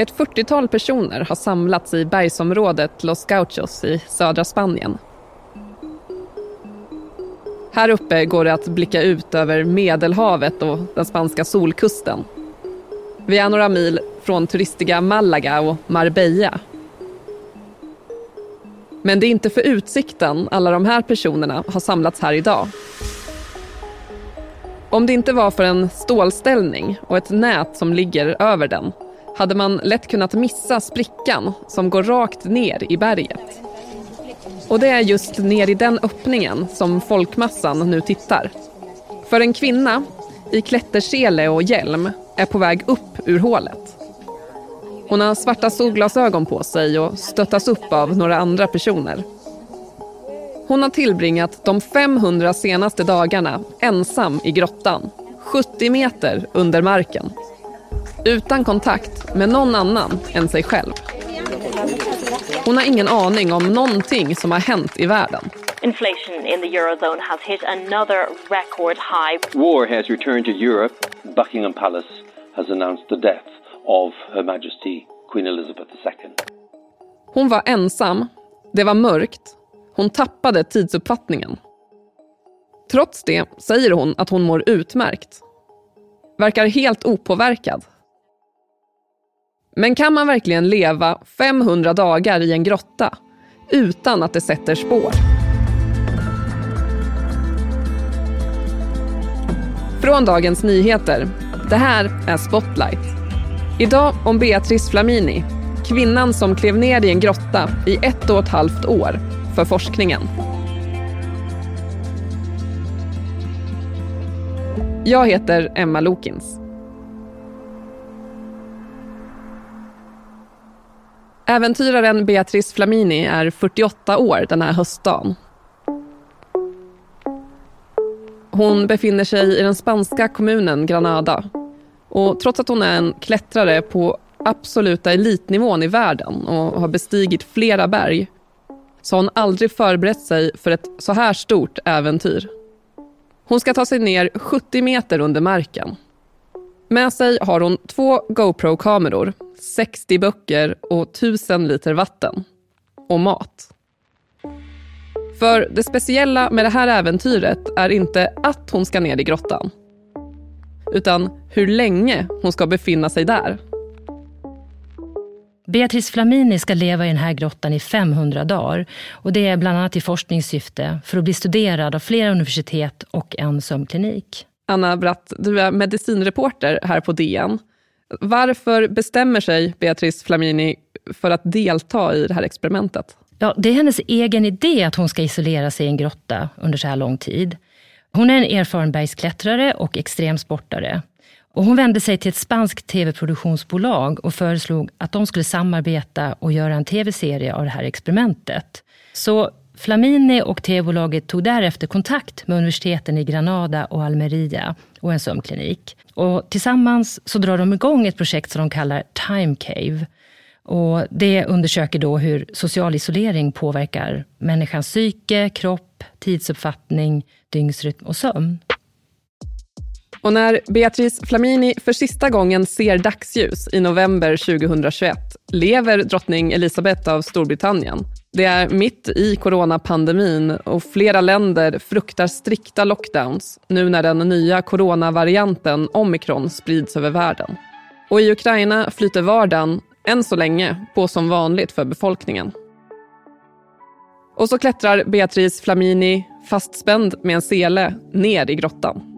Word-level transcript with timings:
Ett 0.00 0.14
40-tal 0.16 0.68
personer 0.68 1.20
har 1.20 1.36
samlats 1.36 1.94
i 1.94 2.04
bergsområdet 2.04 3.04
Los 3.04 3.24
Gauchos 3.24 3.84
i 3.84 4.02
södra 4.08 4.44
Spanien. 4.44 4.98
Här 7.72 7.88
uppe 7.88 8.24
går 8.24 8.44
det 8.44 8.52
att 8.52 8.68
blicka 8.68 9.02
ut 9.02 9.34
över 9.34 9.64
Medelhavet 9.64 10.62
och 10.62 10.78
den 10.94 11.04
spanska 11.04 11.44
solkusten. 11.44 12.24
Vi 13.26 13.38
är 13.38 13.48
några 13.48 13.68
mil 13.68 14.00
från 14.22 14.46
turistiga 14.46 15.00
Malaga 15.00 15.60
och 15.60 15.76
Marbella. 15.86 16.60
Men 19.02 19.20
det 19.20 19.26
är 19.26 19.30
inte 19.30 19.50
för 19.50 19.66
utsikten 19.66 20.48
alla 20.50 20.70
de 20.70 20.86
här 20.86 21.02
personerna 21.02 21.64
har 21.68 21.80
samlats 21.80 22.20
här 22.20 22.32
idag. 22.32 22.68
Om 24.90 25.06
det 25.06 25.12
inte 25.12 25.32
var 25.32 25.50
för 25.50 25.64
en 25.64 25.88
stålställning 25.90 26.98
och 27.02 27.16
ett 27.16 27.30
nät 27.30 27.76
som 27.76 27.92
ligger 27.92 28.36
över 28.42 28.68
den 28.68 28.92
hade 29.38 29.54
man 29.54 29.80
lätt 29.82 30.06
kunnat 30.06 30.34
missa 30.34 30.80
sprickan 30.80 31.52
som 31.68 31.90
går 31.90 32.02
rakt 32.02 32.44
ner 32.44 32.92
i 32.92 32.96
berget. 32.96 33.60
Och 34.68 34.80
det 34.80 34.88
är 34.88 35.00
just 35.00 35.38
ner 35.38 35.70
i 35.70 35.74
den 35.74 35.98
öppningen 36.02 36.66
som 36.74 37.00
folkmassan 37.00 37.90
nu 37.90 38.00
tittar. 38.00 38.50
För 39.30 39.40
en 39.40 39.52
kvinna 39.52 40.02
i 40.52 40.60
klättersele 40.60 41.48
och 41.48 41.62
hjälm 41.62 42.10
är 42.36 42.46
på 42.46 42.58
väg 42.58 42.82
upp 42.86 43.18
ur 43.26 43.38
hålet. 43.38 43.96
Hon 45.08 45.20
har 45.20 45.34
svarta 45.34 45.70
solglasögon 45.70 46.46
på 46.46 46.64
sig 46.64 46.98
och 46.98 47.18
stöttas 47.18 47.68
upp 47.68 47.92
av 47.92 48.16
några 48.16 48.36
andra 48.36 48.66
personer. 48.66 49.22
Hon 50.68 50.82
har 50.82 50.90
tillbringat 50.90 51.64
de 51.64 51.80
500 51.80 52.54
senaste 52.54 53.04
dagarna 53.04 53.60
ensam 53.80 54.40
i 54.44 54.52
grottan, 54.52 55.10
70 55.40 55.90
meter 55.90 56.46
under 56.52 56.82
marken. 56.82 57.32
Utan 58.24 58.64
kontakt 58.64 59.34
med 59.34 59.48
någon 59.48 59.74
annan 59.74 60.18
än 60.32 60.48
sig 60.48 60.62
själv. 60.62 60.92
Hon 62.64 62.76
har 62.76 62.84
ingen 62.84 63.08
aning 63.08 63.52
om 63.52 63.72
någonting 63.72 64.36
som 64.36 64.52
har 64.52 64.58
hänt 64.60 65.00
i 65.00 65.06
världen. 65.06 65.50
Inflation 65.82 66.46
in 66.46 66.60
the 66.60 66.76
eurozone 66.76 67.22
has 67.22 67.40
hit 67.40 67.64
another 67.64 68.28
record 68.50 68.96
high. 68.96 69.58
War 69.64 69.86
has 69.86 70.10
returned 70.10 70.44
to 70.44 70.50
Europe. 70.50 70.94
Buckingham 71.22 71.72
Palace 71.72 72.08
has 72.56 72.70
announced 72.70 73.08
the 73.08 73.16
death 73.16 73.48
of 73.84 74.14
Her 74.34 74.42
Majesty 74.42 75.06
Queen 75.32 75.46
Elizabeth 75.46 75.90
II. 76.04 76.30
Hon 77.26 77.48
var 77.48 77.62
ensam, 77.66 78.26
det 78.72 78.84
var 78.84 78.94
mörkt, 78.94 79.56
hon 79.96 80.10
tappade 80.10 80.64
tidsuppfattningen. 80.64 81.56
Trots 82.90 83.24
det 83.24 83.48
säger 83.58 83.90
hon 83.90 84.14
att 84.18 84.30
hon 84.30 84.42
mår 84.42 84.62
utmärkt. 84.66 85.40
Verkar 86.38 86.66
helt 86.66 87.04
opåverkad. 87.04 87.84
Men 89.78 89.94
kan 89.94 90.14
man 90.14 90.26
verkligen 90.26 90.68
leva 90.68 91.18
500 91.38 91.92
dagar 91.92 92.40
i 92.40 92.52
en 92.52 92.62
grotta 92.62 93.18
utan 93.70 94.22
att 94.22 94.32
det 94.32 94.40
sätter 94.40 94.74
spår? 94.74 95.12
Från 100.00 100.24
Dagens 100.24 100.62
Nyheter. 100.62 101.28
Det 101.70 101.76
här 101.76 102.10
är 102.28 102.36
Spotlight. 102.36 102.98
Idag 103.80 104.14
om 104.24 104.38
Beatrice 104.38 104.90
Flamini, 104.90 105.44
kvinnan 105.88 106.34
som 106.34 106.56
klev 106.56 106.76
ner 106.76 107.04
i 107.04 107.10
en 107.10 107.20
grotta 107.20 107.70
i 107.86 107.96
ett 107.96 108.30
och 108.30 108.38
ett 108.38 108.48
halvt 108.48 108.84
år 108.84 109.20
för 109.54 109.64
forskningen. 109.64 110.22
Jag 115.04 115.26
heter 115.28 115.72
Emma 115.74 116.00
Lokins. 116.00 116.67
Äventyraren 121.50 122.26
Beatrice 122.26 122.72
Flamini 122.72 123.24
är 123.24 123.50
48 123.50 124.18
år 124.18 124.46
den 124.48 124.62
här 124.62 124.72
höstdagen. 124.72 125.34
Hon 128.50 128.86
befinner 128.86 129.24
sig 129.24 129.58
i 129.58 129.62
den 129.62 129.74
spanska 129.74 130.28
kommunen 130.28 130.86
Granada. 130.86 131.44
Och 132.08 132.40
trots 132.40 132.60
att 132.60 132.68
hon 132.68 132.82
är 132.82 132.98
en 132.98 133.14
klättrare 133.20 133.82
på 133.82 134.18
absoluta 134.36 135.12
elitnivån 135.12 135.82
i 135.82 135.86
världen 135.86 136.46
och 136.46 136.80
har 136.80 136.88
bestigit 136.88 137.42
flera 137.42 137.88
berg 137.88 138.26
så 139.02 139.16
har 139.16 139.22
hon 139.22 139.30
aldrig 139.34 139.72
förberett 139.72 140.20
sig 140.20 140.50
för 140.54 140.70
ett 140.70 140.86
så 140.98 141.12
här 141.12 141.32
stort 141.32 141.78
äventyr. 141.84 142.48
Hon 143.44 143.60
ska 143.60 143.74
ta 143.74 143.86
sig 143.86 143.98
ner 143.98 144.30
70 144.34 144.82
meter 144.82 145.18
under 145.18 145.40
marken. 145.40 145.96
Med 146.88 147.12
sig 147.12 147.38
har 147.40 147.60
hon 147.60 147.76
två 147.86 148.20
GoPro-kameror, 148.28 149.32
60 149.62 150.18
böcker 150.18 150.74
och 150.90 151.02
1000 151.02 151.68
liter 151.68 151.94
vatten. 151.94 152.44
Och 153.08 153.20
mat. 153.20 153.74
För 155.38 155.68
det 155.70 155.82
speciella 155.82 156.50
med 156.50 156.64
det 156.64 156.68
här 156.68 156.88
äventyret 156.88 157.58
är 157.76 157.88
inte 157.88 158.32
att 158.42 158.70
hon 158.70 158.86
ska 158.86 159.00
ner 159.00 159.20
i 159.20 159.24
grottan. 159.24 159.70
Utan 160.92 161.30
hur 161.50 161.66
länge 161.66 162.26
hon 162.42 162.52
ska 162.52 162.66
befinna 162.66 163.08
sig 163.08 163.24
där. 163.24 163.58
Beatrice 165.66 166.10
Flamini 166.10 166.58
ska 166.58 166.74
leva 166.74 167.04
i 167.04 167.08
den 167.08 167.16
här 167.16 167.32
grottan 167.32 167.72
i 167.72 167.80
500 167.80 168.44
dagar. 168.44 168.86
Och 169.10 169.32
det 169.32 169.48
är 169.48 169.56
bland 169.56 169.78
annat 169.78 169.96
i 169.96 170.00
forskningssyfte 170.00 170.98
för 171.04 171.18
att 171.18 171.24
bli 171.24 171.34
studerad 171.34 171.94
av 171.94 171.98
flera 171.98 172.30
universitet 172.30 173.04
och 173.10 173.34
en 173.38 173.62
sömnklinik. 173.62 174.46
Anna 174.66 174.96
Bratt, 174.96 175.32
du 175.38 175.60
är 175.60 175.70
medicinreporter 175.70 176.78
här 176.82 177.00
på 177.00 177.12
DN. 177.12 177.58
Varför 178.20 178.88
bestämmer 178.88 179.40
sig 179.40 179.74
Beatrice 179.78 180.22
Flamini 180.22 180.76
för 181.14 181.30
att 181.30 181.40
delta 181.44 182.14
i 182.14 182.26
det 182.26 182.34
här 182.34 182.42
experimentet? 182.42 183.16
Ja, 183.38 183.54
det 183.56 183.68
är 183.68 183.72
hennes 183.72 184.00
egen 184.08 184.44
idé 184.44 184.84
att 184.84 184.94
hon 184.94 185.08
ska 185.08 185.22
isolera 185.22 185.70
sig 185.70 185.86
i 185.86 185.88
en 185.88 185.96
grotta 185.96 186.48
under 186.56 186.78
så 186.78 186.88
här 186.88 186.96
lång 186.96 187.18
tid. 187.18 187.56
Hon 188.12 188.30
är 188.30 188.36
en 188.36 188.58
erfaren 188.58 188.92
bergsklättrare 188.92 189.74
och 189.74 189.98
extremsportare. 189.98 191.02
Och 191.54 191.64
hon 191.64 191.76
vände 191.76 192.00
sig 192.00 192.18
till 192.18 192.28
ett 192.28 192.36
spanskt 192.36 192.86
tv-produktionsbolag 192.86 194.24
och 194.24 194.34
föreslog 194.34 194.90
att 194.98 195.12
de 195.12 195.26
skulle 195.26 195.44
samarbeta 195.44 196.32
och 196.32 196.52
göra 196.52 196.74
en 196.74 196.84
tv-serie 196.84 197.54
av 197.54 197.64
det 197.64 197.70
här 197.70 197.82
experimentet. 197.82 198.84
Så 199.12 199.50
Flamini 199.78 200.42
och 200.42 200.62
tv-bolaget 200.62 201.26
tog 201.26 201.44
därefter 201.44 201.86
kontakt 201.86 202.46
med 202.46 202.56
universiteten 202.56 203.18
i 203.18 203.24
Granada 203.24 203.84
och 203.84 204.04
Almeria 204.04 204.74
och 205.00 205.12
en 205.12 205.20
sömnklinik. 205.20 205.96
Och 206.14 206.50
tillsammans 206.50 207.20
så 207.24 207.38
drar 207.38 207.58
de 207.58 207.72
igång 207.72 208.06
ett 208.06 208.16
projekt 208.16 208.50
som 208.50 208.60
de 208.60 208.70
kallar 208.70 209.02
Time 209.26 209.56
Cave. 209.56 210.06
Och 210.64 211.06
det 211.10 211.44
undersöker 211.44 211.98
då 211.98 212.18
hur 212.18 212.46
social 212.52 212.94
isolering 212.94 213.52
påverkar 213.52 214.24
människans 214.38 214.86
psyke, 214.86 215.48
kropp, 215.48 216.04
tidsuppfattning, 216.18 217.26
dygnsrytm 217.50 218.06
och 218.06 218.16
sömn. 218.16 218.58
Och 220.28 220.34
när 220.34 220.60
Beatrice 220.66 221.20
Flamini 221.26 221.74
för 221.84 221.92
sista 221.92 222.30
gången 222.30 222.66
ser 222.66 222.98
dagsljus 222.98 223.68
i 223.72 223.80
november 223.80 224.36
2021 224.36 225.16
lever 225.52 225.98
drottning 225.98 226.52
Elizabeth 226.52 227.08
av 227.08 227.22
Storbritannien. 227.22 227.98
Det 228.32 228.44
är 228.44 228.68
mitt 228.68 229.08
i 229.08 229.36
coronapandemin 229.36 230.50
och 230.50 230.82
flera 230.82 231.20
länder 231.20 231.78
fruktar 231.78 232.26
strikta 232.26 232.84
lockdowns 232.84 233.58
nu 233.68 233.88
när 233.88 234.02
den 234.02 234.18
nya 234.18 234.62
coronavarianten 234.62 235.88
omikron 235.92 236.50
sprids 236.50 236.96
över 236.96 237.10
världen. 237.10 237.56
Och 238.10 238.20
i 238.20 238.30
Ukraina 238.30 238.90
flyter 238.90 239.22
vardagen, 239.22 239.80
än 240.08 240.24
så 240.24 240.36
länge, 240.36 240.86
på 240.94 241.08
som 241.08 241.28
vanligt 241.28 241.72
för 241.72 241.84
befolkningen. 241.84 242.52
Och 244.36 244.48
så 244.48 244.58
klättrar 244.58 245.04
Beatrice 245.04 245.60
Flamini, 245.60 246.26
fastspänd 246.50 247.14
med 247.22 247.34
en 247.34 247.42
sele, 247.42 247.94
ner 248.12 248.50
i 248.50 248.54
grottan. 248.54 249.17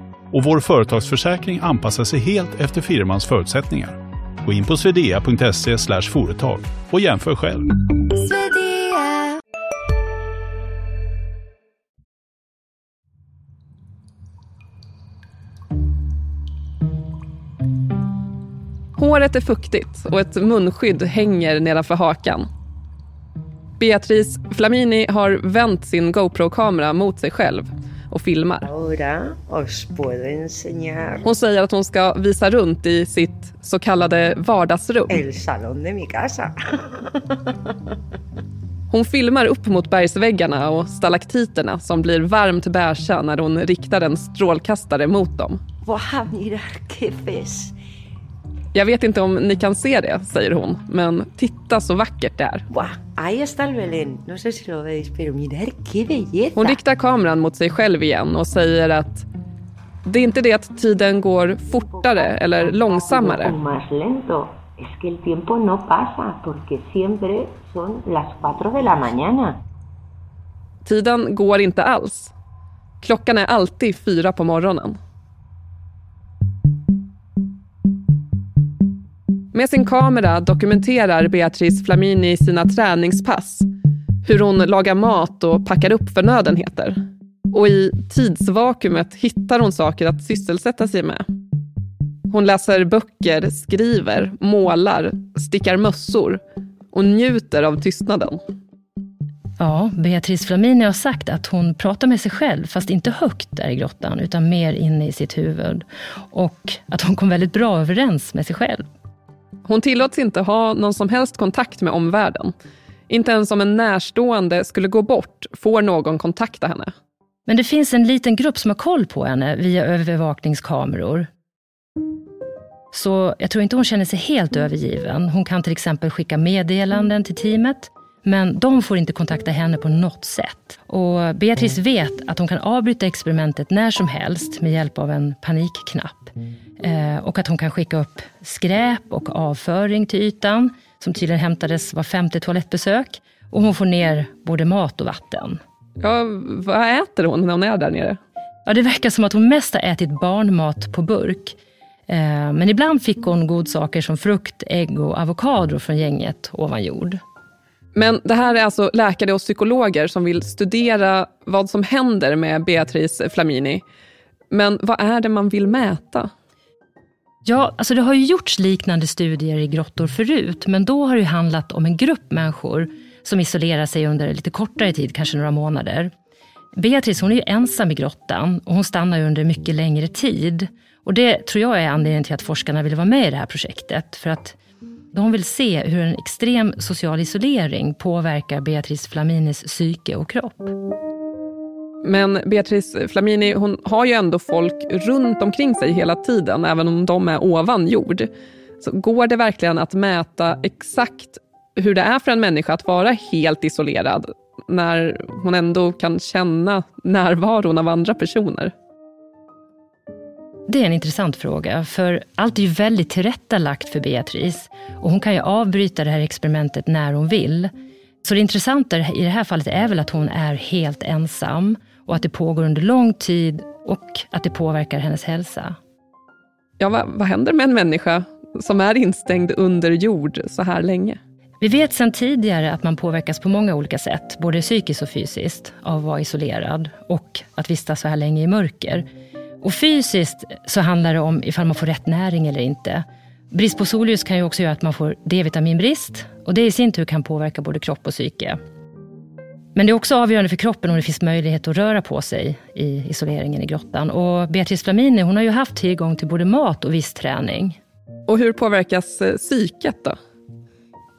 och 0.33 0.43
vår 0.43 0.59
företagsförsäkring 0.59 1.59
anpassar 1.61 2.03
sig 2.03 2.19
helt 2.19 2.59
efter 2.59 2.81
firmans 2.81 3.25
förutsättningar. 3.25 4.11
Gå 4.45 4.53
in 4.53 4.63
på 4.63 4.77
swedea.se 4.77 6.01
företag 6.01 6.59
och 6.89 6.99
jämför 6.99 7.35
själv. 7.35 7.69
Håret 18.97 19.35
är 19.35 19.41
fuktigt 19.41 20.05
och 20.05 20.19
ett 20.19 20.35
munskydd 20.35 21.03
hänger 21.03 21.59
nedanför 21.59 21.95
hakan. 21.95 22.47
Beatrice 23.79 24.39
Flamini 24.51 25.05
har 25.09 25.39
vänt 25.43 25.85
sin 25.85 26.11
GoPro-kamera 26.11 26.93
mot 26.93 27.19
sig 27.19 27.31
själv 27.31 27.63
och 28.11 28.21
filmar. 28.21 28.67
Hon 31.23 31.35
säger 31.35 31.63
att 31.63 31.71
hon 31.71 31.83
ska 31.83 32.13
visa 32.13 32.49
runt 32.49 32.85
i 32.85 33.05
sitt 33.05 33.53
så 33.61 33.79
kallade 33.79 34.33
vardagsrum. 34.37 35.07
Hon 38.91 39.05
filmar 39.05 39.45
upp 39.45 39.67
mot 39.67 39.89
bergsväggarna 39.89 40.69
och 40.69 40.87
stalaktiterna 40.89 41.79
som 41.79 42.01
blir 42.01 42.19
varmt 42.21 42.67
beiga 42.67 43.21
när 43.21 43.37
hon 43.37 43.59
riktar 43.59 44.01
en 44.01 44.17
strålkastare 44.17 45.07
mot 45.07 45.37
dem. 45.37 45.59
Jag 48.73 48.85
vet 48.85 49.03
inte 49.03 49.21
om 49.21 49.35
ni 49.35 49.55
kan 49.55 49.75
se 49.75 50.01
det, 50.01 50.19
säger 50.25 50.51
hon, 50.51 50.77
men 50.89 51.25
titta 51.37 51.81
så 51.81 51.95
vackert 51.95 52.37
det 52.37 52.43
är. 52.43 52.65
Hon 56.55 56.67
riktar 56.67 56.95
kameran 56.95 57.39
mot 57.39 57.55
sig 57.55 57.69
själv 57.69 58.03
igen 58.03 58.35
och 58.35 58.47
säger 58.47 58.89
att 58.89 59.25
det 60.05 60.19
är 60.19 60.23
inte 60.23 60.41
det 60.41 60.53
att 60.53 60.77
tiden 60.77 61.21
går 61.21 61.57
fortare 61.71 62.21
eller 62.21 62.71
långsammare. 62.71 63.53
Tiden 70.85 71.35
går 71.35 71.61
inte 71.61 71.83
alls. 71.83 72.33
Klockan 73.01 73.37
är 73.37 73.45
alltid 73.45 73.95
fyra 73.95 74.31
på 74.31 74.43
morgonen. 74.43 74.97
Med 79.53 79.69
sin 79.69 79.85
kamera 79.85 80.39
dokumenterar 80.39 81.27
Beatrice 81.27 81.85
Flamini 81.85 82.37
sina 82.37 82.65
träningspass, 82.65 83.59
hur 84.27 84.39
hon 84.39 84.57
lagar 84.57 84.95
mat 84.95 85.43
och 85.43 85.65
packar 85.65 85.91
upp 85.91 86.09
förnödenheter. 86.09 87.07
Och 87.53 87.67
i 87.67 87.91
tidsvakuumet 88.15 89.15
hittar 89.15 89.59
hon 89.59 89.71
saker 89.71 90.07
att 90.07 90.23
sysselsätta 90.23 90.87
sig 90.87 91.03
med. 91.03 91.25
Hon 92.31 92.45
läser 92.45 92.85
böcker, 92.85 93.49
skriver, 93.49 94.31
målar, 94.39 95.11
stickar 95.39 95.77
mössor 95.77 96.39
och 96.91 97.05
njuter 97.05 97.63
av 97.63 97.81
tystnaden. 97.81 98.39
Ja, 99.59 99.89
Beatrice 99.93 100.45
Flamini 100.45 100.85
har 100.85 100.91
sagt 100.91 101.29
att 101.29 101.47
hon 101.47 101.75
pratar 101.75 102.07
med 102.07 102.21
sig 102.21 102.31
själv, 102.31 102.65
fast 102.67 102.89
inte 102.89 103.11
högt 103.11 103.47
där 103.51 103.69
i 103.69 103.75
grottan, 103.75 104.19
utan 104.19 104.49
mer 104.49 104.73
inne 104.73 105.07
i 105.07 105.11
sitt 105.11 105.37
huvud. 105.37 105.83
Och 106.31 106.73
att 106.85 107.01
hon 107.01 107.15
kom 107.15 107.29
väldigt 107.29 107.53
bra 107.53 107.79
överens 107.79 108.33
med 108.33 108.45
sig 108.45 108.55
själv. 108.55 108.83
Hon 109.71 109.81
tillåts 109.81 110.19
inte 110.19 110.41
ha 110.41 110.73
någon 110.73 110.93
som 110.93 111.09
helst 111.09 111.37
kontakt 111.37 111.81
med 111.81 111.93
omvärlden. 111.93 112.53
Inte 113.07 113.31
ens 113.31 113.51
om 113.51 113.61
en 113.61 113.77
närstående 113.77 114.63
skulle 114.63 114.87
gå 114.87 115.01
bort 115.01 115.45
får 115.53 115.81
någon 115.81 116.17
kontakta 116.17 116.67
henne. 116.67 116.93
Men 117.47 117.57
det 117.57 117.63
finns 117.63 117.93
en 117.93 118.07
liten 118.07 118.35
grupp 118.35 118.57
som 118.57 118.69
har 118.69 118.75
koll 118.75 119.05
på 119.05 119.25
henne 119.25 119.55
via 119.55 119.85
övervakningskameror. 119.85 121.27
Så 122.93 123.35
jag 123.39 123.51
tror 123.51 123.61
inte 123.63 123.75
hon 123.75 123.85
känner 123.85 124.05
sig 124.05 124.19
helt 124.19 124.55
övergiven. 124.55 125.29
Hon 125.29 125.45
kan 125.45 125.63
till 125.63 125.71
exempel 125.71 126.09
skicka 126.09 126.37
meddelanden 126.37 127.23
till 127.23 127.35
teamet. 127.35 127.91
Men 128.23 128.59
de 128.59 128.81
får 128.81 128.97
inte 128.97 129.13
kontakta 129.13 129.51
henne 129.51 129.77
på 129.77 129.89
något 129.89 130.25
sätt. 130.25 130.79
Och 130.87 131.35
Beatrice 131.35 131.77
vet 131.77 132.27
att 132.27 132.39
hon 132.39 132.47
kan 132.47 132.57
avbryta 132.57 133.05
experimentet 133.05 133.69
när 133.69 133.91
som 133.91 134.07
helst 134.07 134.61
med 134.61 134.71
hjälp 134.71 134.97
av 134.97 135.11
en 135.11 135.35
panikknapp. 135.41 136.29
Eh, 136.83 137.17
och 137.23 137.39
att 137.39 137.47
hon 137.47 137.57
kan 137.57 137.71
skicka 137.71 137.97
upp 137.97 138.21
skräp 138.41 139.01
och 139.09 139.35
avföring 139.35 140.05
till 140.05 140.21
ytan, 140.21 140.69
som 141.03 141.13
tydligen 141.13 141.39
hämtades 141.39 141.93
var 141.93 142.03
femte 142.03 142.39
toalettbesök. 142.39 143.21
Och 143.51 143.61
hon 143.61 143.75
får 143.75 143.85
ner 143.85 144.25
både 144.45 144.65
mat 144.65 145.01
och 145.01 145.07
vatten. 145.07 145.59
Ja, 146.01 146.23
vad 146.43 147.01
äter 147.01 147.23
hon 147.23 147.41
när 147.41 147.51
hon 147.51 147.63
är 147.63 147.77
där 147.77 147.91
nere? 147.91 148.17
Ja, 148.65 148.73
det 148.73 148.81
verkar 148.81 149.09
som 149.09 149.23
att 149.23 149.33
hon 149.33 149.49
mest 149.49 149.73
har 149.73 149.81
ätit 149.81 150.09
barnmat 150.21 150.93
på 150.93 151.01
burk. 151.01 151.55
Eh, 152.07 152.53
men 152.53 152.69
ibland 152.69 153.03
fick 153.03 153.25
hon 153.25 153.47
godsaker 153.47 154.01
som 154.01 154.17
frukt, 154.17 154.63
ägg 154.67 154.99
och 154.99 155.17
avokado 155.17 155.79
från 155.79 155.97
gänget 155.97 156.49
ovan 156.53 156.83
jord. 156.83 157.17
Men 157.93 158.21
det 158.23 158.33
här 158.33 158.55
är 158.55 158.63
alltså 158.63 158.89
läkare 158.93 159.33
och 159.33 159.39
psykologer 159.39 160.07
som 160.07 160.23
vill 160.23 160.41
studera 160.41 161.25
vad 161.45 161.69
som 161.69 161.83
händer 161.83 162.35
med 162.35 162.65
Beatrice 162.65 163.21
Flamini. 163.33 163.81
Men 164.49 164.79
vad 164.81 165.01
är 165.01 165.21
det 165.21 165.29
man 165.29 165.49
vill 165.49 165.67
mäta? 165.67 166.29
Ja, 167.43 167.75
alltså 167.77 167.95
det 167.95 168.01
har 168.01 168.13
ju 168.13 168.25
gjorts 168.25 168.59
liknande 168.59 169.07
studier 169.07 169.57
i 169.57 169.67
grottor 169.67 170.07
förut, 170.07 170.67
men 170.67 170.85
då 170.85 171.05
har 171.05 171.15
det 171.15 171.23
handlat 171.23 171.71
om 171.71 171.85
en 171.85 171.97
grupp 171.97 172.31
människor 172.31 172.89
som 173.23 173.39
isolerar 173.39 173.85
sig 173.85 174.07
under 174.07 174.33
lite 174.33 174.49
kortare 174.49 174.93
tid, 174.93 175.15
kanske 175.15 175.37
några 175.37 175.51
månader. 175.51 176.11
Beatrice 176.75 177.21
hon 177.21 177.31
är 177.31 177.35
ju 177.35 177.41
ensam 177.47 177.91
i 177.91 177.93
grottan 177.93 178.59
och 178.65 178.73
hon 178.73 178.83
stannar 178.83 179.21
under 179.21 179.43
mycket 179.43 179.75
längre 179.75 180.07
tid. 180.07 180.67
Och 181.03 181.13
Det 181.13 181.47
tror 181.47 181.61
jag 181.61 181.83
är 181.83 181.89
anledningen 181.89 182.23
till 182.23 182.33
att 182.33 182.41
forskarna 182.41 182.83
vill 182.83 182.95
vara 182.95 183.05
med 183.05 183.27
i 183.27 183.31
det 183.31 183.37
här 183.37 183.45
projektet. 183.45 184.15
För 184.15 184.29
att 184.29 184.55
de 185.13 185.31
vill 185.31 185.43
se 185.43 185.83
hur 185.83 186.01
en 186.01 186.15
extrem 186.17 186.73
social 186.77 187.19
isolering 187.19 187.93
påverkar 187.93 188.61
Beatrice 188.61 189.07
Flaminis 189.07 189.63
psyke 189.63 190.15
och 190.15 190.29
kropp. 190.29 190.53
Men 192.03 192.39
Beatrice 192.45 193.07
Flamini 193.07 193.53
hon 193.53 193.77
har 193.83 194.05
ju 194.05 194.13
ändå 194.13 194.39
folk 194.39 194.73
runt 194.89 195.41
omkring 195.41 195.75
sig 195.75 195.91
hela 195.91 196.15
tiden, 196.15 196.65
även 196.65 196.87
om 196.87 197.05
de 197.05 197.27
är 197.27 197.43
ovan 197.43 197.87
jord. 197.87 198.27
Så 198.79 198.91
går 198.91 199.27
det 199.27 199.35
verkligen 199.35 199.77
att 199.77 199.93
mäta 199.93 200.59
exakt 200.63 201.29
hur 201.75 201.95
det 201.95 202.01
är 202.01 202.19
för 202.19 202.31
en 202.31 202.39
människa 202.39 202.73
att 202.73 202.87
vara 202.87 203.11
helt 203.31 203.63
isolerad 203.63 204.25
när 204.67 205.25
hon 205.43 205.55
ändå 205.55 205.91
kan 205.91 206.19
känna 206.19 206.83
närvaron 207.03 207.77
av 207.77 207.87
andra 207.87 208.13
personer? 208.13 208.71
Det 210.67 210.81
är 210.81 210.85
en 210.85 210.93
intressant 210.93 211.35
fråga, 211.35 211.83
för 211.83 212.23
allt 212.35 212.59
är 212.59 212.63
ju 212.63 212.69
väldigt 212.69 213.09
tillrättalagt 213.09 213.89
för 213.89 213.99
Beatrice. 213.99 214.69
Och 215.01 215.11
hon 215.11 215.19
kan 215.19 215.33
ju 215.33 215.39
avbryta 215.39 216.03
det 216.03 216.11
här 216.11 216.19
experimentet 216.19 216.87
när 216.87 217.13
hon 217.13 217.27
vill. 217.27 217.69
Så 218.27 218.33
det 218.33 218.39
intressanta 218.39 218.97
i 218.97 219.23
det 219.23 219.29
här 219.29 219.43
fallet 219.43 219.67
är 219.67 219.87
väl 219.87 219.99
att 219.99 220.09
hon 220.09 220.29
är 220.29 220.53
helt 220.53 221.03
ensam 221.03 221.77
och 222.05 222.15
att 222.15 222.21
det 222.21 222.29
pågår 222.29 222.63
under 222.63 222.81
lång 222.81 223.13
tid 223.13 223.61
och 223.85 224.19
att 224.29 224.43
det 224.43 224.49
påverkar 224.49 224.99
hennes 224.99 225.23
hälsa. 225.23 225.75
Ja, 226.77 226.89
vad, 226.89 227.07
vad 227.07 227.27
händer 227.27 227.53
med 227.53 227.63
en 227.63 227.73
människa 227.73 228.23
som 228.59 228.81
är 228.81 228.97
instängd 228.97 229.51
under 229.57 229.91
jord 229.91 230.41
så 230.47 230.63
här 230.63 230.81
länge? 230.81 231.19
Vi 231.61 231.67
vet 231.67 231.93
sedan 231.93 232.11
tidigare 232.11 232.71
att 232.71 232.83
man 232.83 232.95
påverkas 232.95 233.39
på 233.39 233.49
många 233.49 233.75
olika 233.75 233.97
sätt, 233.97 234.37
både 234.39 234.61
psykiskt 234.61 235.01
och 235.01 235.09
fysiskt, 235.09 235.73
av 235.83 235.97
att 235.97 236.03
vara 236.03 236.19
isolerad 236.19 236.89
och 237.09 237.41
att 237.55 237.69
vistas 237.69 238.01
så 238.01 238.07
här 238.07 238.15
länge 238.15 238.43
i 238.43 238.47
mörker. 238.47 239.09
Och 239.61 239.73
fysiskt 239.73 240.43
så 240.65 240.81
handlar 240.81 241.13
det 241.13 241.19
om 241.19 241.43
ifall 241.43 241.65
man 241.65 241.75
får 241.75 241.87
rätt 241.87 242.07
näring 242.07 242.47
eller 242.47 242.61
inte. 242.61 243.03
Brist 243.49 243.77
på 243.77 243.85
solljus 243.85 244.23
kan 244.23 244.37
ju 244.37 244.43
också 244.43 244.63
göra 244.63 244.73
att 244.73 244.81
man 244.81 244.93
får 244.93 245.15
D-vitaminbrist 245.23 246.25
och 246.45 246.53
det 246.53 246.65
i 246.65 246.71
sin 246.71 246.91
tur 246.91 247.05
kan 247.05 247.23
påverka 247.23 247.61
både 247.61 247.79
kropp 247.79 248.07
och 248.07 248.11
psyke. 248.11 248.57
Men 249.75 249.85
det 249.85 249.91
är 249.91 249.93
också 249.93 250.15
avgörande 250.15 250.49
för 250.49 250.55
kroppen 250.55 250.89
om 250.89 250.95
det 250.95 251.01
finns 251.01 251.21
möjlighet 251.21 251.67
att 251.67 251.77
röra 251.77 252.01
på 252.01 252.21
sig 252.21 252.59
i 252.75 253.03
isoleringen 253.09 253.61
i 253.61 253.65
grottan. 253.65 254.11
Och 254.11 254.49
Beatrice 254.49 254.83
Flamini 254.83 255.21
hon 255.21 255.35
har 255.35 255.43
ju 255.43 255.49
haft 255.49 255.75
tillgång 255.75 256.15
till 256.15 256.27
både 256.27 256.45
mat 256.45 256.85
och 256.85 256.93
viss 256.93 257.13
träning. 257.13 257.81
Och 258.27 258.37
hur 258.37 258.53
påverkas 258.53 259.21
eh, 259.21 259.35
psyket 259.35 259.95
då? 260.05 260.15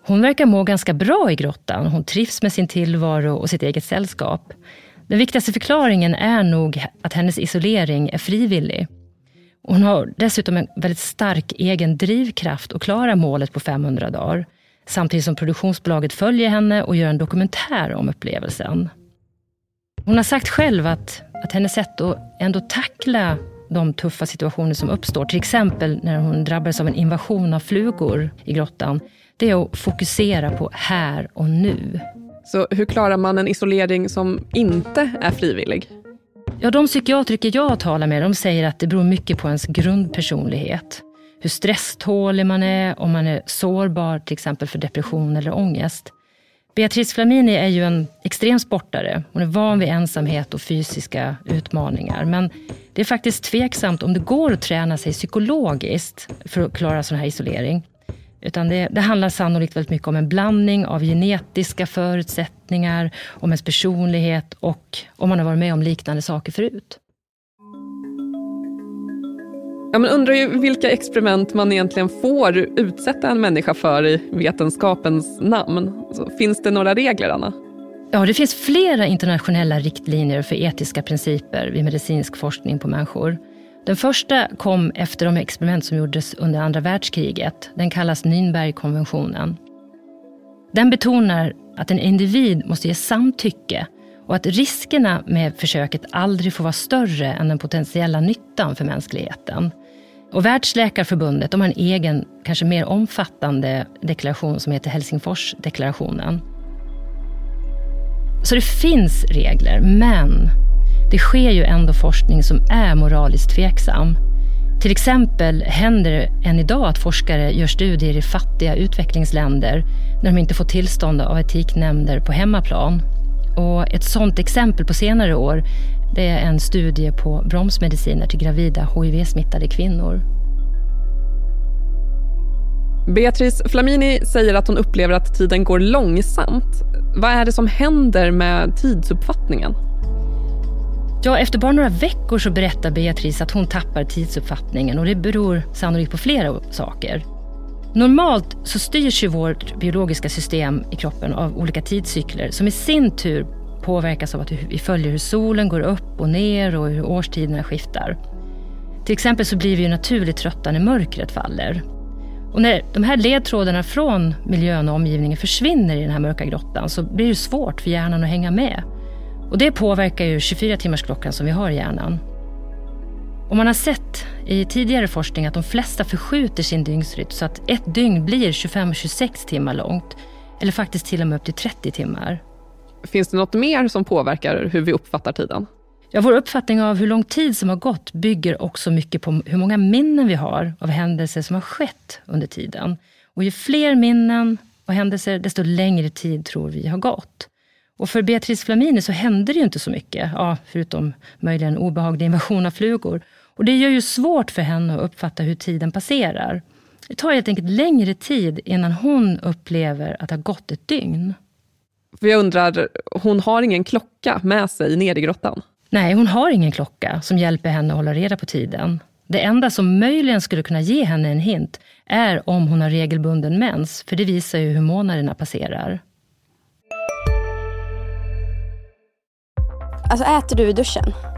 Hon 0.07 0.23
verkar 0.23 0.47
må 0.47 0.65
ganska 0.65 0.95
bra 0.95 1.29
i 1.31 1.35
grottan. 1.35 1.87
Hon 1.87 2.05
trivs 2.05 2.43
med 2.43 2.53
sin 2.53 2.69
tillvaro 2.69 3.37
och 3.37 3.51
sitt 3.51 3.63
eget 3.63 3.85
sällskap. 3.85 4.53
Den 5.09 5.19
viktigaste 5.19 5.53
förklaringen 5.53 6.15
är 6.15 6.43
nog 6.43 6.85
att 7.03 7.13
hennes 7.13 7.39
isolering 7.39 8.09
är 8.09 8.19
frivillig. 8.19 8.87
Hon 9.63 9.83
har 9.83 10.13
dessutom 10.17 10.57
en 10.57 10.67
väldigt 10.77 10.99
stark 10.99 11.53
egen 11.53 11.97
drivkraft 11.97 12.73
att 12.73 12.83
klara 12.83 13.17
målet 13.17 13.53
på 13.53 13.61
500 13.61 14.11
dagar. 14.11 14.47
Samtidigt 14.87 15.25
som 15.25 15.37
produktionsbolaget 15.37 16.13
följer 16.13 16.49
henne 16.49 16.83
och 16.83 16.97
gör 16.97 17.09
en 17.09 17.19
dokumentär 17.19 17.95
om 17.95 18.09
upplevelsen. 18.09 18.89
Hon 20.05 20.17
har 20.17 20.23
sagt 20.23 20.49
själv 20.49 20.87
att, 20.87 21.23
att 21.45 21.53
hennes 21.53 21.73
sätt 21.73 22.01
att 22.01 22.19
ändå 22.41 22.61
tackla 22.61 23.37
de 23.71 23.95
tuffa 23.95 24.27
situationer 24.27 24.75
som 24.75 24.91
uppstår, 24.91 25.25
till 25.25 25.39
exempel 25.39 26.01
när 26.03 26.19
hon 26.19 26.45
drabbades 26.45 26.81
av 26.81 26.87
en 26.89 26.95
invasion 26.95 27.55
av 27.55 27.61
flugor 27.61 28.31
i 28.45 28.53
grottan, 28.53 29.01
det 29.37 29.51
är 29.51 29.65
att 29.65 29.79
fokusera 29.79 30.51
på 30.51 30.71
här 30.73 31.29
och 31.35 31.51
nu. 31.51 32.01
Så 32.45 32.67
hur 32.71 32.85
klarar 32.85 33.17
man 33.17 33.39
en 33.39 33.49
isolering 33.49 34.09
som 34.09 34.41
inte 34.53 35.11
är 35.21 35.31
frivillig? 35.31 35.91
Ja, 36.61 36.71
de 36.71 36.87
psykiatriker 36.87 37.51
jag 37.55 37.69
har 37.69 37.77
talat 37.77 38.09
med 38.09 38.23
de 38.23 38.35
säger 38.35 38.69
att 38.69 38.79
det 38.79 38.87
beror 38.87 39.05
mycket 39.05 39.39
på 39.39 39.49
ens 39.49 39.67
grundpersonlighet. 39.67 41.03
Hur 41.43 41.51
stresstålig 41.51 42.47
man 42.47 42.63
är, 42.63 43.01
om 43.01 43.13
man 43.13 43.27
är 43.27 43.43
sårbar 43.47 44.19
till 44.19 44.33
exempel 44.33 44.69
för 44.69 44.79
depression 44.79 45.37
eller 45.37 45.55
ångest. 45.55 46.13
Beatrice 46.75 47.13
Flamini 47.13 47.55
är 47.55 47.67
ju 47.67 47.85
en 47.85 48.07
extrem 48.25 48.59
sportare. 48.59 49.23
Hon 49.33 49.43
är 49.43 49.47
van 49.47 49.79
vid 49.79 49.89
ensamhet 49.89 50.55
och 50.55 50.61
fysiska 50.61 51.37
utmaningar. 51.45 52.25
Men 52.25 52.51
det 52.93 53.01
är 53.01 53.05
faktiskt 53.05 53.45
tveksamt 53.45 54.03
om 54.03 54.13
det 54.13 54.21
går 54.21 54.53
att 54.53 54.61
träna 54.61 54.97
sig 54.97 55.13
psykologiskt 55.13 56.29
för 56.45 56.61
att 56.61 56.73
klara 56.73 57.03
sån 57.03 57.19
här 57.19 57.27
isolering. 57.27 57.87
Utan 58.41 58.69
det, 58.69 58.89
det 58.91 59.01
handlar 59.01 59.29
sannolikt 59.29 59.77
väldigt 59.77 59.91
mycket 59.91 60.09
om 60.09 60.17
en 60.17 60.29
blandning 60.29 60.87
av 60.87 61.03
genetiska 61.03 61.87
förutsättningar, 61.87 63.11
om 63.29 63.51
ens 63.51 63.63
personlighet 63.63 64.55
och 64.61 64.99
om 65.17 65.29
man 65.29 65.39
har 65.39 65.47
varit 65.47 65.59
med 65.59 65.73
om 65.73 65.83
liknande 65.83 66.23
saker 66.23 66.53
förut. 66.53 66.99
Ja, 69.93 69.99
men 69.99 70.11
undrar 70.11 70.35
ju 70.35 70.59
vilka 70.59 70.91
experiment 70.91 71.55
man 71.55 71.73
egentligen 71.73 72.09
får 72.09 72.57
utsätta 72.59 73.31
en 73.31 73.41
människa 73.41 73.75
för 73.75 74.07
i 74.07 74.21
vetenskapens 74.33 75.41
namn. 75.41 76.05
Alltså, 76.09 76.31
finns 76.39 76.63
det 76.63 76.71
några 76.71 76.95
regler, 76.95 77.29
Anna? 77.29 77.53
Ja, 78.11 78.27
det 78.27 78.35
finns 78.35 78.55
flera 78.55 79.07
internationella 79.07 79.79
riktlinjer 79.79 80.43
för 80.43 80.55
etiska 80.55 81.03
principer 81.03 81.71
vid 81.71 81.85
medicinsk 81.85 82.37
forskning 82.37 82.79
på 82.79 82.89
människor. 82.89 83.39
Den 83.87 83.97
första 83.97 84.49
kom 84.57 84.91
efter 84.95 85.27
de 85.27 85.37
experiment 85.37 85.85
som 85.85 85.97
gjordes 85.97 86.35
under 86.35 86.61
andra 86.61 86.81
världskriget. 86.81 87.71
Den 87.75 87.91
kallas 87.91 88.25
Nürnbergkonventionen. 88.25 89.57
Den 90.73 90.91
betonar 90.91 91.53
att 91.77 91.91
en 91.91 91.99
individ 91.99 92.67
måste 92.67 92.89
ge 92.89 92.95
samtycke 92.95 93.87
och 94.27 94.37
att 94.37 94.47
riskerna 94.47 95.23
med 95.27 95.57
försöket 95.57 96.05
aldrig 96.11 96.53
får 96.53 96.65
vara 96.65 96.73
större 96.73 97.27
än 97.27 97.49
den 97.49 97.59
potentiella 97.59 98.21
nyttan 98.21 98.77
för 98.77 98.85
mänskligheten. 98.85 99.71
Och 100.33 100.45
Världsläkarförbundet 100.45 101.51
de 101.51 101.61
har 101.61 101.69
en 101.69 101.75
egen, 101.77 102.25
kanske 102.45 102.65
mer 102.65 102.85
omfattande 102.85 103.87
deklaration 104.03 104.61
som 104.61 104.73
heter 104.73 104.91
Helsingforsdeklarationen. 104.91 106.41
Så 108.45 108.55
det 108.55 108.61
finns 108.61 109.25
regler, 109.25 109.81
men 109.81 110.51
det 111.11 111.19
sker 111.19 111.51
ju 111.51 111.65
ändå 111.65 111.93
forskning 111.93 112.43
som 112.43 112.61
är 112.71 112.95
moraliskt 112.95 113.51
tveksam. 113.55 114.17
Till 114.83 114.91
exempel 114.91 115.63
händer 115.63 116.11
det 116.11 116.49
än 116.49 116.59
idag 116.59 116.89
att 116.89 116.99
forskare 116.99 117.51
gör 117.51 117.67
studier 117.67 118.17
i 118.17 118.23
fattiga 118.23 118.75
utvecklingsländer 118.75 119.85
när 120.23 120.33
de 120.33 120.39
inte 120.39 120.55
får 120.55 120.65
tillstånd 120.65 121.21
av 121.21 121.39
etiknämnder 121.39 122.21
på 122.21 122.33
hemmaplan. 122.33 123.03
Och 123.57 123.95
ett 123.95 124.05
sådant 124.05 124.39
exempel 124.39 124.87
på 124.87 124.95
senare 124.95 125.35
år 125.35 125.65
det 126.15 126.29
är 126.29 126.39
en 126.39 126.61
studie 126.61 127.13
på 127.13 127.43
bromsmediciner 127.47 128.27
till 128.27 128.39
gravida 128.39 128.89
HIV-smittade 128.95 129.69
kvinnor. 129.69 130.21
Beatrice 133.07 133.63
Flamini 133.67 134.21
säger 134.27 134.55
att 134.55 134.69
hon 134.69 134.79
upplever 134.79 135.15
att 135.15 135.35
tiden 135.35 135.65
går 135.65 135.79
långsamt. 135.79 136.83
Vad 137.17 137.31
är 137.31 137.45
det 137.45 137.53
som 137.53 137.67
händer 137.67 138.31
med 138.31 138.77
tidsuppfattningen? 138.77 139.75
Ja, 141.25 141.39
efter 141.39 141.59
bara 141.59 141.73
några 141.73 141.89
veckor 141.89 142.39
så 142.39 142.51
berättar 142.51 142.91
Beatrice 142.91 143.41
att 143.41 143.51
hon 143.51 143.67
tappar 143.67 144.05
tidsuppfattningen 144.05 144.99
och 144.99 145.05
det 145.05 145.15
beror 145.15 145.63
sannolikt 145.73 146.11
på 146.11 146.19
flera 146.19 146.61
saker. 146.71 147.25
Normalt 147.95 148.57
så 148.65 148.79
styrs 148.79 149.25
ju 149.25 149.29
vårt 149.29 149.79
biologiska 149.79 150.29
system 150.29 150.85
i 150.91 150.97
kroppen 150.97 151.33
av 151.33 151.59
olika 151.59 151.83
tidscykler 151.83 152.51
som 152.51 152.67
i 152.67 152.71
sin 152.71 153.17
tur 153.17 153.47
påverkas 153.83 154.35
av 154.35 154.41
att 154.41 154.53
vi 154.53 154.79
följer 154.79 155.11
hur 155.11 155.19
solen 155.19 155.69
går 155.69 155.81
upp 155.81 156.21
och 156.21 156.29
ner 156.29 156.77
och 156.77 156.89
hur 156.89 157.05
årstiderna 157.05 157.63
skiftar. 157.63 158.19
Till 159.05 159.13
exempel 159.13 159.47
så 159.47 159.57
blir 159.57 159.77
vi 159.77 159.83
ju 159.83 159.89
naturligt 159.89 160.37
trötta 160.37 160.73
när 160.73 160.81
mörkret 160.81 161.33
faller. 161.33 161.83
Och 162.53 162.63
när 162.63 162.83
de 162.95 163.03
här 163.03 163.17
ledtrådarna 163.17 163.83
från 163.83 164.35
miljön 164.45 164.89
och 164.89 164.95
omgivningen 164.95 165.39
försvinner 165.39 165.97
i 165.97 166.01
den 166.01 166.11
här 166.11 166.21
mörka 166.21 166.45
grottan 166.45 166.89
så 166.89 167.03
blir 167.03 167.29
det 167.29 167.35
svårt 167.35 167.81
för 167.81 167.91
hjärnan 167.91 168.25
att 168.25 168.31
hänga 168.31 168.51
med. 168.51 168.83
Och 169.51 169.59
det 169.59 169.73
påverkar 169.73 170.25
ju 170.25 170.39
24-timmarsklockan 170.39 171.31
som 171.31 171.47
vi 171.47 171.53
har 171.53 171.71
i 171.71 171.75
hjärnan. 171.75 172.19
Och 173.53 173.57
man 173.57 173.67
har 173.67 173.75
sett 173.75 174.27
i 174.47 174.65
tidigare 174.65 175.09
forskning 175.09 175.47
att 175.47 175.55
de 175.55 175.63
flesta 175.63 176.05
förskjuter 176.05 176.63
sin 176.63 176.85
dygnsrytm 176.85 177.31
så 177.31 177.45
att 177.45 177.71
ett 177.71 177.95
dygn 177.95 178.25
blir 178.25 178.53
25-26 178.53 179.47
timmar 179.47 179.75
långt. 179.75 180.17
Eller 180.61 180.73
faktiskt 180.73 181.07
till 181.07 181.21
och 181.21 181.27
med 181.27 181.37
upp 181.37 181.45
till 181.45 181.55
30 181.55 181.91
timmar. 181.91 182.43
Finns 183.05 183.29
det 183.29 183.37
något 183.37 183.55
mer 183.55 183.89
som 183.89 184.05
påverkar 184.05 184.69
hur 184.73 184.81
vi 184.81 184.93
uppfattar 184.93 185.33
tiden? 185.33 185.67
Ja, 186.11 186.21
vår 186.21 186.33
uppfattning 186.33 186.83
av 186.83 186.97
hur 186.97 187.07
lång 187.07 187.25
tid 187.25 187.57
som 187.57 187.69
har 187.69 187.77
gått 187.77 188.13
bygger 188.13 188.63
också 188.63 188.91
mycket 188.91 189.23
på 189.23 189.43
hur 189.47 189.59
många 189.59 189.77
minnen 189.77 190.27
vi 190.27 190.35
har 190.35 190.73
av 190.79 190.89
händelser 190.89 191.43
som 191.43 191.55
har 191.55 191.61
skett 191.61 192.21
under 192.27 192.47
tiden. 192.47 192.97
Och 193.35 193.45
ju 193.45 193.51
fler 193.51 193.95
minnen 193.95 194.59
och 194.87 194.95
händelser, 194.95 195.39
desto 195.39 195.63
längre 195.63 196.11
tid 196.11 196.45
tror 196.45 196.69
vi 196.69 196.87
har 196.87 196.99
gått. 196.99 197.49
Och 197.97 198.11
för 198.11 198.23
Beatrice 198.23 198.65
Flamini 198.65 199.03
så 199.03 199.13
hände 199.13 199.53
det 199.53 199.59
ju 199.59 199.65
inte 199.65 199.79
så 199.79 199.91
mycket, 199.91 200.31
ja, 200.35 200.57
förutom 200.67 201.13
möjligen 201.41 201.79
obehaglig 201.79 202.27
invasion 202.27 202.67
av 202.67 202.71
flugor. 202.71 203.21
Och 203.57 203.65
det 203.65 203.77
gör 203.77 203.91
ju 203.91 204.01
svårt 204.01 204.51
för 204.51 204.63
henne 204.63 204.95
att 204.95 205.01
uppfatta 205.01 205.43
hur 205.43 205.55
tiden 205.55 205.93
passerar. 205.93 206.63
Det 207.09 207.15
tar 207.15 207.33
helt 207.33 207.49
enkelt 207.49 207.71
längre 207.71 208.15
tid 208.15 208.61
innan 208.65 208.93
hon 208.93 209.39
upplever 209.39 210.17
att 210.19 210.29
det 210.29 210.35
har 210.35 210.43
gått 210.43 210.71
ett 210.71 210.89
dygn. 210.89 211.35
För 212.21 212.27
jag 212.27 212.41
undrar, 212.41 212.89
hon 213.23 213.41
har 213.41 213.63
ingen 213.63 213.85
klocka 213.85 214.41
med 214.43 214.71
sig 214.71 214.97
ner 214.97 215.19
i 215.19 215.21
grottan? 215.21 215.63
Nej, 215.91 216.15
hon 216.15 216.27
har 216.27 216.51
ingen 216.51 216.73
klocka 216.73 217.23
som 217.23 217.39
hjälper 217.39 217.69
henne 217.69 217.93
att 217.93 217.97
hålla 217.97 218.15
reda 218.15 218.37
på 218.37 218.47
tiden. 218.47 219.01
Det 219.27 219.41
enda 219.41 219.71
som 219.71 219.99
möjligen 219.99 220.41
skulle 220.41 220.63
kunna 220.63 220.81
ge 220.81 221.05
henne 221.05 221.29
en 221.29 221.41
hint 221.41 221.81
är 222.07 222.49
om 222.49 222.69
hon 222.69 222.81
har 222.81 222.91
regelbunden 222.91 223.59
mens, 223.59 224.05
för 224.09 224.17
det 224.17 224.25
visar 224.25 224.59
ju 224.59 224.69
hur 224.69 224.81
månaderna 224.81 225.35
passerar. 225.35 226.01
Alltså 230.11 230.27
äter 230.27 230.57
du 230.57 230.69
i 230.69 230.73
duschen? 230.73 231.13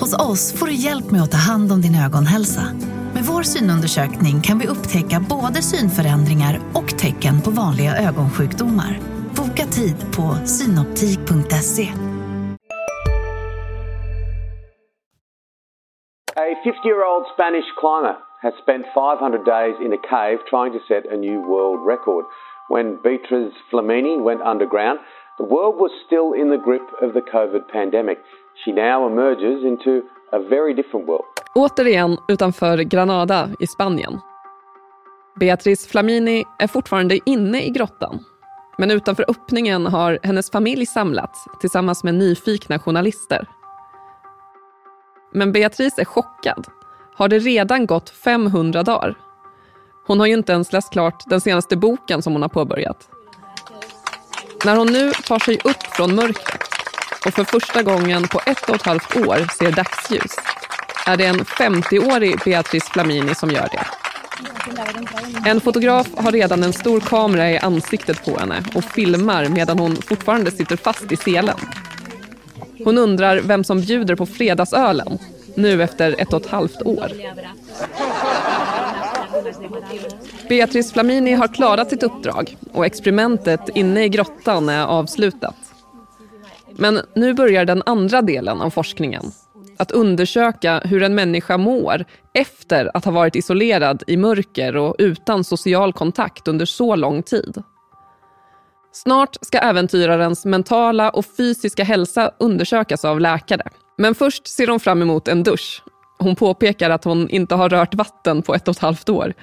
Hos 0.00 0.12
oss 0.30 0.44
får 0.58 0.66
du 0.66 0.72
hjälp 0.72 1.10
med 1.10 1.22
att 1.22 1.30
ta 1.36 1.42
hand 1.52 1.72
om 1.72 1.80
din 1.80 1.96
ögonhälsa. 2.06 2.64
Med 3.14 3.24
vår 3.30 3.42
synundersökning 3.42 4.36
kan 4.46 4.58
vi 4.58 4.66
upptäcka 4.74 5.16
både 5.34 5.58
synförändringar 5.72 6.54
och 6.78 6.88
tecken 7.04 7.36
på 7.44 7.50
vanliga 7.62 7.92
ögonsjukdomar. 8.08 8.92
Boka 9.38 9.64
tid 9.78 9.98
på 10.16 10.24
synoptik.se. 10.56 11.86
A 16.36 16.46
50 16.64 16.88
year 16.88 17.02
old 17.12 17.26
Spanish 17.34 17.68
climber 17.80 18.16
has 18.44 18.54
spent 18.62 18.84
500 18.94 19.44
days 19.56 19.76
in 19.84 19.92
a 19.98 20.00
cave 20.14 20.38
trying 20.50 20.72
to 20.76 20.80
set 20.90 21.04
a 21.14 21.16
new 21.26 21.38
world 21.52 21.80
record. 21.92 22.24
When 22.74 22.86
Beatriz 23.04 23.52
Flamini 23.70 24.14
went 24.28 24.42
underground, 24.52 24.98
the 25.38 25.48
world 25.54 25.76
was 25.84 25.92
still 26.06 26.28
in 26.40 26.48
the 26.50 26.62
grip 26.66 26.86
of 27.04 27.12
the 27.16 27.24
COVID 27.34 27.64
pandemic. 27.76 28.18
She 28.56 28.72
now 28.72 29.06
emerges 29.06 29.64
into 29.64 30.02
a 30.32 30.38
very 30.38 30.74
different 30.74 31.08
world. 31.08 31.24
Återigen 31.54 32.18
utanför 32.28 32.78
Granada 32.78 33.50
i 33.60 33.66
Spanien. 33.66 34.20
Beatrice 35.40 35.86
Flamini 35.86 36.44
är 36.58 36.66
fortfarande 36.66 37.18
inne 37.26 37.62
i 37.62 37.70
grottan. 37.70 38.24
Men 38.78 38.90
utanför 38.90 39.24
öppningen 39.28 39.86
har 39.86 40.18
hennes 40.22 40.50
familj 40.50 40.86
samlats 40.86 41.44
tillsammans 41.60 42.04
med 42.04 42.14
nyfikna 42.14 42.78
journalister. 42.78 43.48
Men 45.32 45.52
Beatrice 45.52 45.98
är 45.98 46.04
chockad. 46.04 46.66
Har 47.16 47.28
det 47.28 47.38
redan 47.38 47.86
gått 47.86 48.10
500 48.10 48.82
dagar? 48.82 49.14
Hon 50.06 50.20
har 50.20 50.26
ju 50.26 50.32
inte 50.32 50.52
ens 50.52 50.72
läst 50.72 50.92
klart 50.92 51.22
den 51.26 51.40
senaste 51.40 51.76
boken 51.76 52.22
som 52.22 52.32
hon 52.32 52.42
har 52.42 52.48
påbörjat. 52.48 53.08
När 54.64 54.76
hon 54.76 54.86
nu 54.86 55.10
tar 55.10 55.38
sig 55.38 55.58
upp 55.64 55.82
från 55.82 56.14
mörkret 56.14 56.63
och 57.26 57.34
för 57.34 57.44
första 57.44 57.82
gången 57.82 58.28
på 58.28 58.40
ett 58.46 58.68
och 58.68 58.74
ett 58.74 58.86
halvt 58.86 59.16
år 59.16 59.46
ser 59.58 59.72
dagsljus 59.72 60.36
är 61.06 61.16
det 61.16 61.24
en 61.24 61.40
50-årig 61.40 62.38
Beatrice 62.44 62.84
Flamini 62.84 63.34
som 63.34 63.50
gör 63.50 63.68
det. 63.72 63.86
En 65.50 65.60
fotograf 65.60 66.06
har 66.16 66.32
redan 66.32 66.62
en 66.62 66.72
stor 66.72 67.00
kamera 67.00 67.50
i 67.50 67.58
ansiktet 67.58 68.24
på 68.24 68.38
henne 68.38 68.64
och 68.74 68.84
filmar 68.84 69.48
medan 69.48 69.78
hon 69.78 69.96
fortfarande 69.96 70.50
sitter 70.50 70.76
fast 70.76 71.12
i 71.12 71.16
selen. 71.16 71.58
Hon 72.84 72.98
undrar 72.98 73.40
vem 73.40 73.64
som 73.64 73.80
bjuder 73.80 74.14
på 74.14 74.26
fredagsölen 74.26 75.18
nu 75.54 75.82
efter 75.82 76.16
ett 76.18 76.32
och 76.32 76.40
ett 76.40 76.50
halvt 76.50 76.82
år. 76.82 77.12
Beatrice 80.48 80.92
Flamini 80.92 81.32
har 81.32 81.48
klarat 81.48 81.90
sitt 81.90 82.02
uppdrag 82.02 82.56
och 82.72 82.86
experimentet 82.86 83.60
inne 83.74 84.04
i 84.04 84.08
grottan 84.08 84.68
är 84.68 84.86
avslutat. 84.86 85.73
Men 86.78 87.00
nu 87.14 87.34
börjar 87.34 87.64
den 87.64 87.82
andra 87.86 88.22
delen 88.22 88.60
av 88.60 88.70
forskningen. 88.70 89.22
Att 89.78 89.90
undersöka 89.90 90.80
hur 90.84 91.02
en 91.02 91.14
människa 91.14 91.58
mår 91.58 92.04
efter 92.34 92.90
att 92.96 93.04
ha 93.04 93.12
varit 93.12 93.36
isolerad 93.36 94.02
i 94.06 94.16
mörker 94.16 94.76
och 94.76 94.96
utan 94.98 95.44
social 95.44 95.92
kontakt 95.92 96.48
under 96.48 96.66
så 96.66 96.96
lång 96.96 97.22
tid. 97.22 97.62
Snart 98.92 99.36
ska 99.40 99.58
äventyrarens 99.58 100.44
mentala 100.44 101.10
och 101.10 101.26
fysiska 101.36 101.84
hälsa 101.84 102.30
undersökas 102.38 103.04
av 103.04 103.20
läkare. 103.20 103.68
Men 103.98 104.14
först 104.14 104.46
ser 104.46 104.66
hon 104.66 104.80
fram 104.80 105.02
emot 105.02 105.28
en 105.28 105.42
dusch. 105.42 105.82
Hon 106.18 106.36
påpekar 106.36 106.90
att 106.90 107.04
hon 107.04 107.30
inte 107.30 107.54
har 107.54 107.68
rört 107.68 107.94
vatten 107.94 108.42
på 108.42 108.54
ett 108.54 108.68
och 108.68 108.74
ett 108.76 108.82
halvt 108.82 109.08
år. 109.08 109.34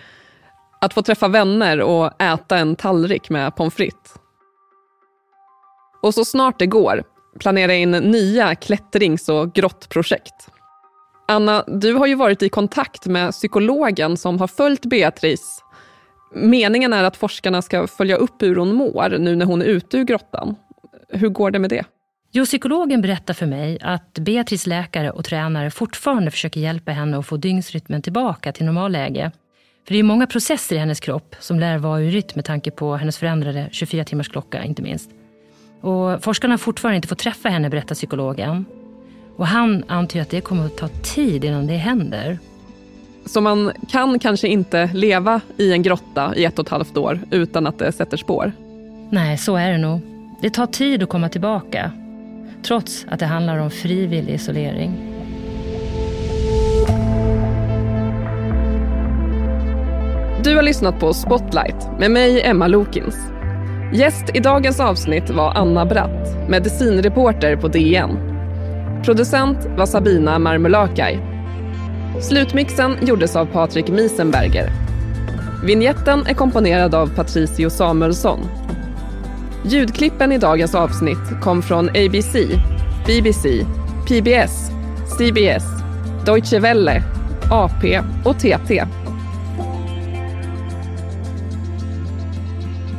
Att 0.81 0.93
få 0.93 1.01
träffa 1.01 1.27
vänner 1.27 1.81
och 1.81 2.21
äta 2.21 2.57
en 2.57 2.75
tallrik 2.75 3.29
med 3.29 3.55
pommes 3.55 3.73
frites. 3.73 4.15
Och 6.01 6.13
så 6.13 6.25
snart 6.25 6.59
det 6.59 6.65
går 6.65 7.03
planera 7.39 7.73
in 7.73 7.91
nya 7.91 8.55
klättrings 8.55 9.29
och 9.29 9.53
grottprojekt. 9.53 10.49
Anna, 11.27 11.63
du 11.67 11.93
har 11.93 12.07
ju 12.07 12.15
varit 12.15 12.43
i 12.43 12.49
kontakt 12.49 13.05
med 13.05 13.31
psykologen 13.31 14.17
som 14.17 14.39
har 14.39 14.47
följt 14.47 14.85
Beatrice. 14.85 15.63
Meningen 16.35 16.93
är 16.93 17.03
att 17.03 17.17
forskarna 17.17 17.61
ska 17.61 17.87
följa 17.87 18.15
upp 18.15 18.41
hur 18.41 18.55
hon 18.55 18.73
mår 18.73 19.17
nu 19.19 19.35
när 19.35 19.45
hon 19.45 19.61
är 19.61 19.65
ute 19.65 19.97
ur 19.97 20.03
grottan. 20.03 20.55
Hur 21.09 21.29
går 21.29 21.51
det 21.51 21.59
med 21.59 21.69
det? 21.69 21.85
Jo, 22.31 22.45
psykologen 22.45 23.01
berättar 23.01 23.33
för 23.33 23.45
mig 23.45 23.77
att 23.81 24.13
Beatrice 24.13 24.67
läkare 24.67 25.11
och 25.11 25.25
tränare 25.25 25.71
fortfarande 25.71 26.31
försöker 26.31 26.59
hjälpa 26.59 26.91
henne 26.91 27.17
att 27.17 27.27
få 27.27 27.37
dygnsrytmen 27.37 28.01
tillbaka 28.01 28.51
till 28.51 28.65
normalläge. 28.65 29.31
För 29.87 29.93
det 29.93 29.99
är 29.99 30.03
många 30.03 30.27
processer 30.27 30.75
i 30.75 30.79
hennes 30.79 30.99
kropp 30.99 31.35
som 31.39 31.59
lär 31.59 31.77
vara 31.77 32.01
ur 32.01 32.11
rytm 32.11 32.31
med 32.35 32.45
tanke 32.45 32.71
på 32.71 32.95
hennes 32.95 33.17
förändrade 33.17 33.69
24 33.71 34.03
timmars 34.03 34.29
klocka 34.29 34.63
inte 34.63 34.81
minst. 34.81 35.09
Och 35.81 36.23
forskarna 36.23 36.53
har 36.53 36.57
fortfarande 36.57 36.95
inte 36.95 37.07
fått 37.07 37.19
träffa 37.19 37.49
henne, 37.49 37.69
berättar 37.69 37.95
psykologen. 37.95 38.65
Och 39.35 39.47
han 39.47 39.83
antyder 39.87 40.21
att 40.21 40.29
det 40.29 40.41
kommer 40.41 40.65
att 40.65 40.77
ta 40.77 40.87
tid 40.87 41.43
innan 41.43 41.67
det 41.67 41.77
händer. 41.77 42.39
Så 43.25 43.41
man 43.41 43.71
kan 43.89 44.19
kanske 44.19 44.47
inte 44.47 44.89
leva 44.93 45.41
i 45.57 45.73
en 45.73 45.83
grotta 45.83 46.35
i 46.35 46.45
ett 46.45 46.59
och 46.59 46.65
ett 46.65 46.71
halvt 46.71 46.97
år 46.97 47.19
utan 47.31 47.67
att 47.67 47.79
det 47.79 47.91
sätter 47.91 48.17
spår? 48.17 48.51
Nej, 49.09 49.37
så 49.37 49.55
är 49.55 49.71
det 49.71 49.77
nog. 49.77 50.01
Det 50.41 50.49
tar 50.49 50.67
tid 50.67 51.03
att 51.03 51.09
komma 51.09 51.29
tillbaka. 51.29 51.91
Trots 52.63 53.05
att 53.09 53.19
det 53.19 53.25
handlar 53.25 53.57
om 53.57 53.71
frivillig 53.71 54.33
isolering. 54.33 55.07
Du 60.43 60.55
har 60.55 60.63
lyssnat 60.63 60.99
på 60.99 61.13
Spotlight 61.13 61.99
med 61.99 62.11
mig, 62.11 62.41
Emma 62.41 62.67
Lokins. 62.67 63.15
Gäst 63.93 64.25
i 64.33 64.39
dagens 64.39 64.79
avsnitt 64.79 65.29
var 65.29 65.51
Anna 65.51 65.85
Bratt, 65.85 66.49
medicinreporter 66.49 67.55
på 67.55 67.67
DN. 67.67 68.09
Producent 69.05 69.57
var 69.77 69.85
Sabina 69.85 70.39
Marmulakai. 70.39 71.19
Slutmixen 72.21 72.95
gjordes 73.01 73.35
av 73.35 73.45
Patrik 73.45 73.89
Miesenberger. 73.89 74.69
Vinjetten 75.63 76.25
är 76.27 76.33
komponerad 76.33 76.95
av 76.95 77.15
Patricio 77.15 77.69
Samuelsson. 77.69 78.39
Ljudklippen 79.65 80.31
i 80.31 80.37
dagens 80.37 80.75
avsnitt 80.75 81.41
kom 81.41 81.61
från 81.61 81.89
ABC, 81.89 82.35
BBC, 83.05 83.65
PBS, 84.07 84.71
CBS, 85.17 85.63
Deutsche 86.25 86.59
Welle, 86.59 87.03
AP 87.49 88.01
och 88.25 88.39
TT. 88.39 88.83